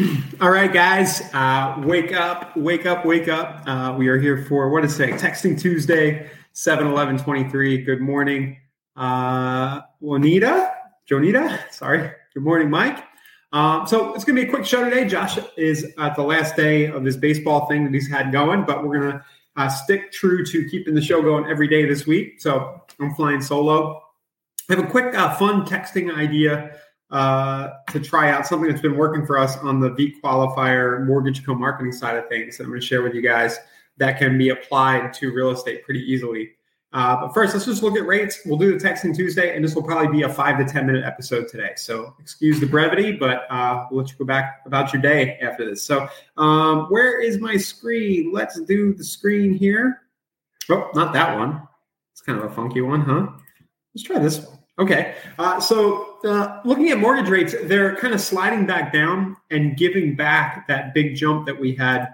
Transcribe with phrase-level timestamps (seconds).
[0.40, 3.62] All right, guys, uh, wake up, wake up, wake up.
[3.66, 5.10] Uh, we are here for what is it?
[5.10, 7.82] Texting Tuesday, 7 11 23.
[7.82, 8.56] Good morning,
[8.96, 10.72] uh, Juanita,
[11.10, 11.60] Jonita.
[11.72, 12.10] Sorry.
[12.32, 13.02] Good morning, Mike.
[13.52, 15.06] Um, so it's going to be a quick show today.
[15.06, 18.86] Josh is at the last day of this baseball thing that he's had going, but
[18.86, 19.24] we're going to
[19.56, 22.40] uh, stick true to keeping the show going every day this week.
[22.40, 24.00] So I'm flying solo.
[24.70, 26.76] I have a quick, uh, fun texting idea
[27.10, 31.44] uh, to try out something that's been working for us on the V qualifier mortgage
[31.44, 32.56] co-marketing side of things.
[32.56, 33.58] That I'm going to share with you guys
[33.96, 36.52] that can be applied to real estate pretty easily.
[36.92, 38.40] Uh, but first, let's just look at rates.
[38.44, 41.04] We'll do the texting Tuesday, and this will probably be a five to 10 minute
[41.04, 41.70] episode today.
[41.76, 45.68] So, excuse the brevity, but uh, we'll let you go back about your day after
[45.68, 45.84] this.
[45.84, 48.32] So, um, where is my screen?
[48.32, 50.00] Let's do the screen here.
[50.68, 51.62] Oh, not that one.
[52.12, 53.28] It's kind of a funky one, huh?
[53.94, 54.58] Let's try this one.
[54.80, 55.14] Okay.
[55.38, 60.16] Uh, so, uh, looking at mortgage rates, they're kind of sliding back down and giving
[60.16, 62.08] back that big jump that we had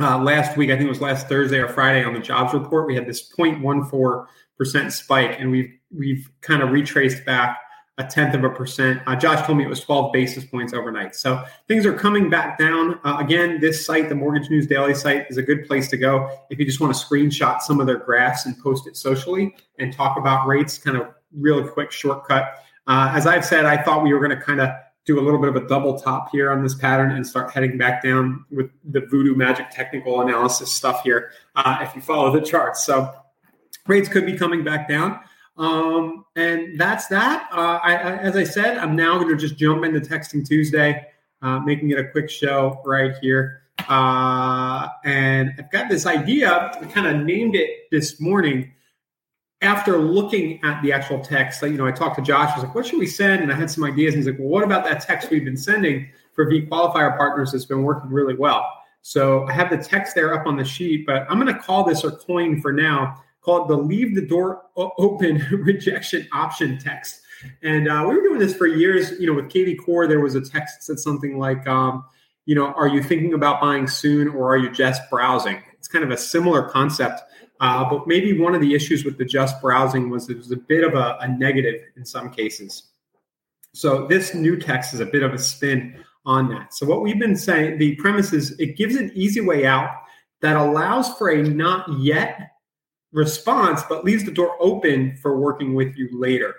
[0.00, 2.86] uh, last week, I think it was last Thursday or Friday on the jobs report,
[2.86, 7.58] we had this 0.14 percent spike, and we've we've kind of retraced back
[7.98, 9.02] a tenth of a percent.
[9.06, 11.14] Uh, Josh told me it was 12 basis points overnight.
[11.14, 12.98] So things are coming back down.
[13.04, 16.30] Uh, again, this site, the Mortgage News Daily site, is a good place to go
[16.48, 19.92] if you just want to screenshot some of their graphs and post it socially and
[19.92, 22.64] talk about rates, kind of real quick shortcut.
[22.86, 24.70] Uh, as I've said, I thought we were going to kind of
[25.06, 27.78] do a little bit of a double top here on this pattern and start heading
[27.78, 32.44] back down with the voodoo magic technical analysis stuff here uh, if you follow the
[32.44, 32.84] charts.
[32.84, 33.12] So
[33.86, 35.20] rates could be coming back down.
[35.56, 37.48] Um, and that's that.
[37.52, 41.06] Uh, I, I, as I said, I'm now going to just jump into Texting Tuesday,
[41.42, 43.62] uh, making it a quick show right here.
[43.88, 48.72] Uh, and I've got this idea, I kind of named it this morning
[49.62, 52.50] after looking at the actual text, you know, I talked to Josh.
[52.52, 54.14] I was like, "What should we send?" And I had some ideas.
[54.14, 57.52] And he's like, "Well, what about that text we've been sending for V qualifier partners
[57.52, 58.66] that's been working really well?"
[59.02, 61.84] So I have the text there up on the sheet, but I'm going to call
[61.84, 63.22] this or coin for now.
[63.42, 67.20] Call it the "Leave the Door Open Rejection Option" text.
[67.62, 69.12] And uh, we were doing this for years.
[69.20, 72.04] You know, with KV Core, there was a text that said something like, um,
[72.46, 76.04] "You know, are you thinking about buying soon, or are you just browsing?" It's kind
[76.04, 77.22] of a similar concept
[77.60, 80.56] uh, but maybe one of the issues with the just browsing was it was a
[80.56, 82.84] bit of a, a negative in some cases.
[83.74, 86.74] So this new text is a bit of a spin on that.
[86.74, 89.90] So what we've been saying, the premise is it gives an easy way out
[90.40, 92.52] that allows for a not yet
[93.12, 96.54] response, but leaves the door open for working with you later.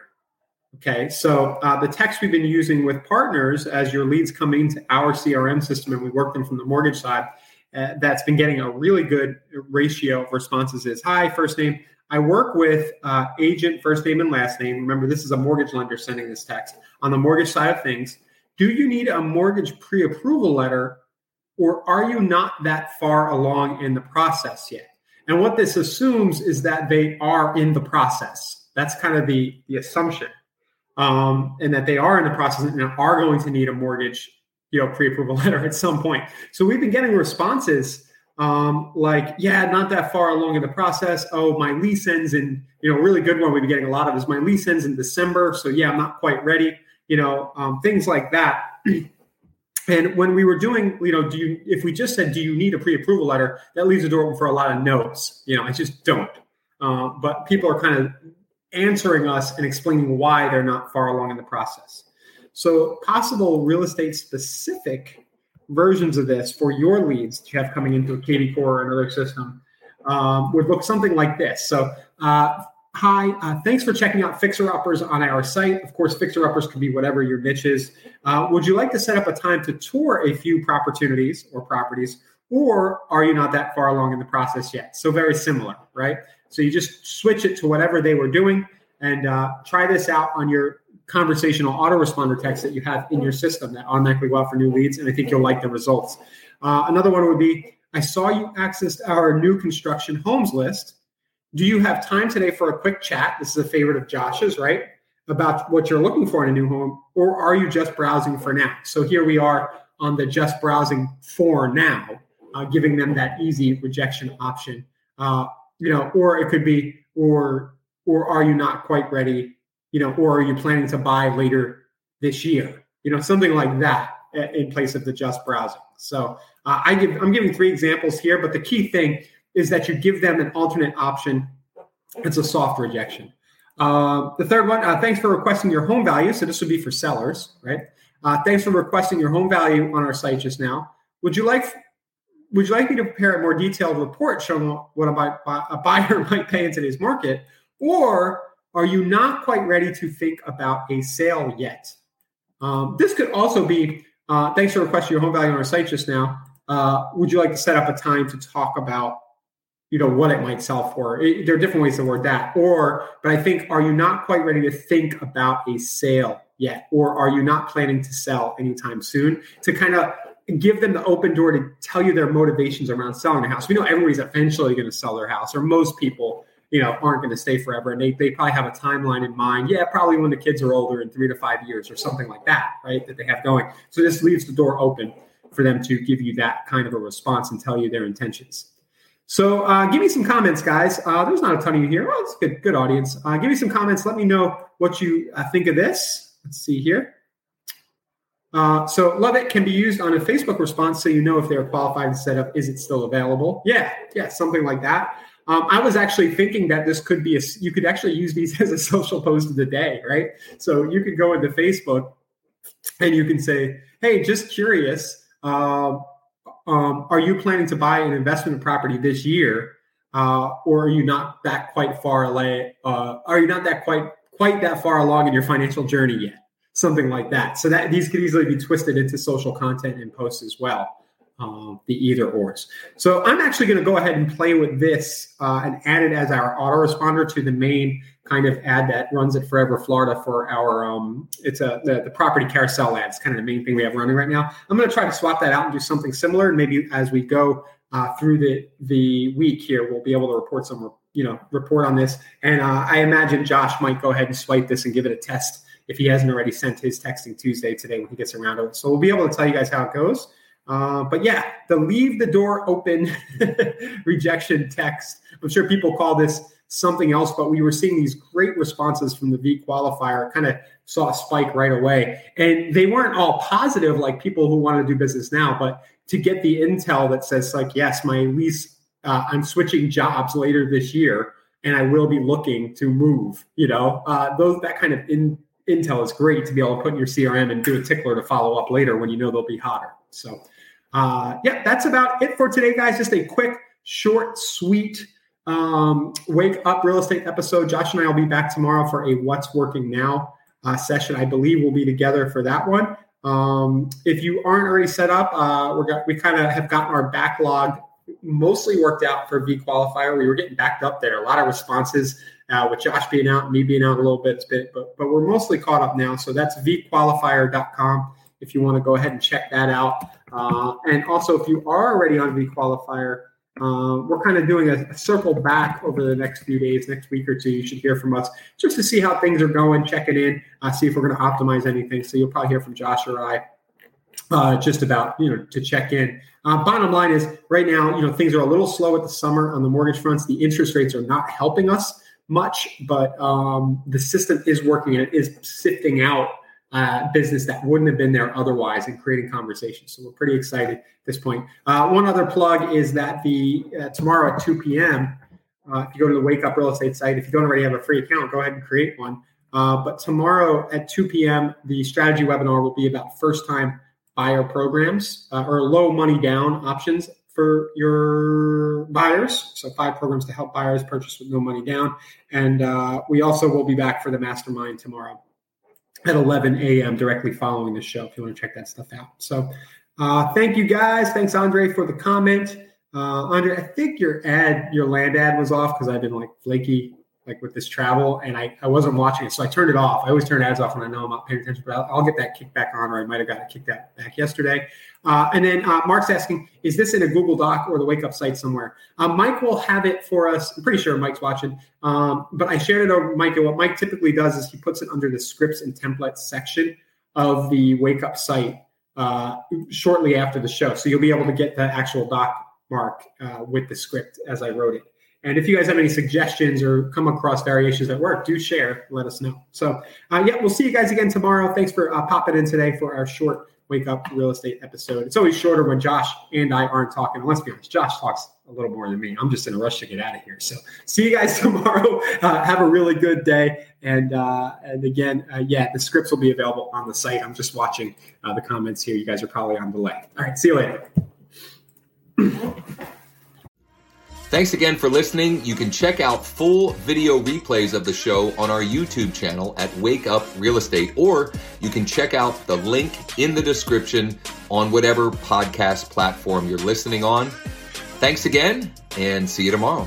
[0.76, 4.86] Okay, so uh, the text we've been using with partners as your leads come into
[4.90, 7.28] our CRM system and we work them from the mortgage side
[7.76, 9.40] uh, that's been getting a really good
[9.70, 11.80] ratio of responses is hi, first name.
[12.10, 14.76] I work with uh, agent, first name and last name.
[14.76, 16.76] Remember, this is a mortgage lender sending this text.
[17.02, 18.18] On the mortgage side of things,
[18.58, 20.98] do you need a mortgage pre approval letter
[21.58, 24.88] or are you not that far along in the process yet?
[25.28, 28.68] And what this assumes is that they are in the process.
[28.76, 30.28] That's kind of the, the assumption.
[30.98, 34.30] Um, and that they are in the process and are going to need a mortgage
[34.72, 36.24] you know pre-approval letter at some point.
[36.52, 38.08] So we've been getting responses
[38.42, 41.28] um, like, yeah, not that far along in the process.
[41.32, 44.10] Oh, my lease ends in, you know, really good one we've been getting a lot
[44.10, 45.54] of is my lease ends in December.
[45.54, 46.76] So yeah, I'm not quite ready.
[47.08, 48.64] You know, um, things like that.
[49.88, 52.56] and when we were doing, you know, do you if we just said, do you
[52.56, 55.44] need a pre-approval letter, that leaves the door open for a lot of no's.
[55.46, 56.32] You know, I just don't.
[56.80, 58.12] Uh, but people are kind of
[58.74, 62.06] answering us and explaining why they're not far along in the process.
[62.54, 65.26] So, possible real estate specific
[65.70, 68.88] versions of this for your leads that you have coming into a KV Core or
[68.88, 69.62] another system
[70.06, 71.68] um, would look something like this.
[71.68, 72.64] So, uh,
[72.96, 75.82] hi, uh, thanks for checking out Fixer Uppers on our site.
[75.84, 77.94] Of course, Fixer Uppers can be whatever your niche is.
[78.26, 81.62] Uh, would you like to set up a time to tour a few opportunities or
[81.62, 82.18] properties,
[82.50, 84.96] or are you not that far along in the process yet?
[84.98, 86.18] So, very similar, right?
[86.50, 88.68] So, you just switch it to whatever they were doing
[89.00, 90.81] and uh, try this out on your
[91.12, 94.72] conversational autoresponder text that you have in your system that automatically go out for new
[94.72, 94.98] leads.
[94.98, 96.18] And I think you'll like the results.
[96.62, 100.96] Uh, another one would be I saw you accessed our new construction homes list.
[101.56, 103.36] Do you have time today for a quick chat?
[103.40, 104.84] This is a favorite of Josh's, right?
[105.28, 108.54] About what you're looking for in a new home, or are you just browsing for
[108.54, 108.76] now?
[108.84, 112.08] So here we are on the just browsing for now.
[112.56, 114.86] uh, giving them that easy rejection option.
[115.18, 115.48] Uh,
[115.80, 117.76] you know, or it could be, or
[118.06, 119.56] or are you not quite ready?
[119.92, 121.88] You know, or are you planning to buy later
[122.22, 122.86] this year?
[123.04, 124.12] You know, something like that
[124.54, 125.82] in place of the just browsing.
[125.98, 129.24] So uh, I give I'm giving three examples here, but the key thing
[129.54, 131.48] is that you give them an alternate option.
[132.18, 133.34] It's a soft rejection.
[133.78, 136.34] Uh, the third one, uh, thanks for requesting your home value.
[136.34, 137.82] So this would be for sellers, right?
[138.24, 140.92] Uh, thanks for requesting your home value on our site just now.
[141.24, 141.74] Would you like
[142.54, 145.78] would you like me to prepare a more detailed report showing what a, buy, a
[145.78, 147.46] buyer might pay in today's market,
[147.80, 148.42] or
[148.74, 151.94] are you not quite ready to think about a sale yet?
[152.62, 155.88] Um, this could also be uh, thanks for requesting your home value on our site
[155.88, 156.40] just now.
[156.68, 159.18] Uh, would you like to set up a time to talk about
[159.90, 161.22] you know what it might sell for?
[161.22, 162.56] It, there are different ways to word that.
[162.56, 166.88] Or but i think are you not quite ready to think about a sale yet?
[166.92, 169.42] Or are you not planning to sell anytime soon?
[169.64, 170.14] To kind of
[170.60, 173.68] give them the open door to tell you their motivations around selling their house.
[173.68, 177.22] We know everybody's eventually going to sell their house or most people you know aren't
[177.22, 180.18] going to stay forever and they, they probably have a timeline in mind yeah probably
[180.18, 183.06] when the kids are older in three to five years or something like that right
[183.06, 185.14] that they have going so this leaves the door open
[185.52, 188.72] for them to give you that kind of a response and tell you their intentions
[189.32, 191.00] so uh, give me some comments, guys.
[191.06, 192.06] Uh, there's not a ton of you here.
[192.06, 193.18] Well, it's a good, good audience.
[193.24, 194.06] Uh, give me some comments.
[194.06, 196.36] Let me know what you uh, think of this.
[196.44, 197.16] Let's see here.
[198.54, 201.48] Uh, so love it can be used on a Facebook response, so you know if
[201.48, 202.58] they're qualified to set up.
[202.58, 203.62] Is it still available?
[203.66, 205.16] Yeah, yeah, something like that.
[205.52, 207.42] Um, I was actually thinking that this could be a.
[207.60, 210.30] You could actually use these as a social post of the day, right?
[210.60, 212.14] So you could go into Facebook,
[213.02, 216.00] and you can say, "Hey, just curious." Uh,
[216.68, 219.74] um, are you planning to buy an investment property this year,
[220.14, 222.78] uh, or are you not that quite far away?
[222.86, 226.36] Uh, are you not that quite quite that far along in your financial journey yet?
[226.72, 227.58] Something like that.
[227.58, 230.88] So that these could easily be twisted into social content and posts as well.
[231.42, 232.68] Um, the either ors.
[232.98, 236.12] So I'm actually going to go ahead and play with this uh, and add it
[236.12, 240.50] as our autoresponder to the main kind of ad that runs at Forever Florida for
[240.50, 243.84] our um, it's a the, the property carousel ads, kind of the main thing we
[243.84, 244.52] have running right now.
[244.70, 247.12] I'm going to try to swap that out and do something similar, and maybe as
[247.12, 251.24] we go uh, through the the week here, we'll be able to report some you
[251.24, 252.20] know report on this.
[252.44, 255.18] And uh, I imagine Josh might go ahead and swipe this and give it a
[255.18, 258.66] test if he hasn't already sent his texting Tuesday today when he gets around to
[258.66, 258.76] it.
[258.76, 260.28] So we'll be able to tell you guys how it goes.
[260.72, 263.12] Uh, but yeah, the leave the door open
[264.06, 265.18] rejection text.
[265.44, 266.40] I'm sure people call this
[266.70, 270.56] something else, but we were seeing these great responses from the V qualifier, kind of
[270.86, 272.24] saw a spike right away.
[272.38, 276.18] And they weren't all positive like people who want to do business now, but to
[276.18, 280.94] get the intel that says, like, yes, my lease, uh, I'm switching jobs later this
[280.94, 281.34] year
[281.66, 285.38] and I will be looking to move, you know, uh, those that kind of in,
[285.68, 288.16] intel is great to be able to put in your CRM and do a tickler
[288.16, 289.90] to follow up later when you know they'll be hotter.
[290.12, 290.42] So,
[290.94, 292.98] uh, yeah, that's about it for today, guys.
[292.98, 295.06] Just a quick, short, sweet
[295.48, 297.70] um, Wake Up Real Estate episode.
[297.70, 300.34] Josh and I will be back tomorrow for a What's Working Now
[300.64, 301.16] uh, session.
[301.16, 302.96] I believe we'll be together for that one.
[303.24, 306.94] Um, if you aren't already set up, uh, we're got, we kind of have gotten
[306.94, 307.80] our backlog
[308.24, 310.18] mostly worked out for V qualifier.
[310.18, 311.24] We were getting backed up there.
[311.24, 314.44] A lot of responses uh, with Josh being out, me being out a little bit,
[314.74, 316.16] but but we're mostly caught up now.
[316.16, 320.10] So that's vqualifier.com if you want to go ahead and check that out.
[320.32, 323.24] Uh, and also, if you are already on V qualifier,
[323.62, 327.12] uh, we're kind of doing a, a, circle back over the next few days, next
[327.12, 327.50] week or two.
[327.52, 330.72] You should hear from us just to see how things are going, checking in, uh,
[330.72, 332.04] see if we're going to optimize anything.
[332.04, 333.44] So you'll probably hear from Josh or I
[334.32, 336.22] uh, just about you know to check in.
[336.46, 339.10] Uh, bottom line is right now, you know things are a little slow at the
[339.10, 340.26] summer on the mortgage fronts.
[340.26, 345.04] The interest rates are not helping us much, but um, the system is working and
[345.04, 346.30] it is sifting out
[346.72, 349.92] uh, business that wouldn't have been there otherwise and creating conversations.
[349.92, 351.46] So we're pretty excited at this point.
[351.66, 355.18] Uh, one other plug is that the uh, tomorrow at 2 p.m.
[355.72, 357.64] Uh, if you go to the Wake Up Real Estate site, if you don't already
[357.64, 359.22] have a free account, go ahead and create one.
[359.54, 363.80] Uh, but tomorrow at 2 p.m., the strategy webinar will be about first time
[364.16, 369.52] buyer programs uh, or low money down options for your buyers.
[369.56, 371.96] So, five programs to help buyers purchase with no money down.
[372.32, 372.60] And
[373.10, 375.22] we also will be back for the mastermind tomorrow
[376.06, 376.96] at 11 a.m.
[376.96, 379.10] directly following the show if you want to check that stuff out.
[379.18, 379.50] So
[380.00, 381.12] uh, thank you guys.
[381.12, 382.58] Thanks, Andre, for the comment.
[382.94, 386.30] Uh, Andre, I think your ad, your land ad was off because I've been like
[386.44, 386.96] flaky
[387.32, 390.00] like with this travel, and I, I wasn't watching it, so I turned it off.
[390.06, 392.06] I always turn ads off when I know I'm not paying attention, but I'll, I'll
[392.10, 394.68] get that kicked back on, or I might have got it kicked back yesterday.
[395.04, 398.04] Uh, and then uh, Mark's asking, is this in a Google Doc or the Wake
[398.04, 398.76] Up site somewhere?
[398.98, 400.56] Uh, Mike will have it for us.
[400.56, 403.38] I'm pretty sure Mike's watching, um, but I shared it over Mike.
[403.38, 406.78] And what Mike typically does is he puts it under the scripts and templates section
[407.16, 408.62] of the Wake Up site.
[408.98, 409.38] uh,
[409.70, 410.76] shortly after the show.
[410.76, 412.36] So you'll be able to get the actual doc
[412.70, 414.84] mark uh, with the script as I wrote it.
[415.24, 418.88] And if you guys have any suggestions or come across variations that work, do share.
[418.90, 419.44] Let us know.
[419.52, 421.54] So, uh, yeah, we'll see you guys again tomorrow.
[421.54, 425.06] Thanks for uh, popping in today for our short Wake Up Real Estate episode.
[425.06, 427.24] It's always shorter when Josh and I aren't talking.
[427.24, 429.16] Let's be honest, Josh talks a little more than me.
[429.22, 430.40] I'm just in a rush to get out of here.
[430.40, 432.02] So, see you guys tomorrow.
[432.24, 433.68] Uh, have a really good day.
[433.84, 437.24] And uh, and again, uh, yeah, the scripts will be available on the site.
[437.24, 438.96] I'm just watching uh, the comments here.
[438.96, 440.04] You guys are probably on delay.
[440.18, 440.92] All right, see you later.
[444.32, 445.44] Thanks again for listening.
[445.44, 449.76] You can check out full video replays of the show on our YouTube channel at
[449.80, 454.18] Wake Up Real Estate, or you can check out the link in the description
[454.50, 457.30] on whatever podcast platform you're listening on.
[458.00, 459.86] Thanks again, and see you tomorrow.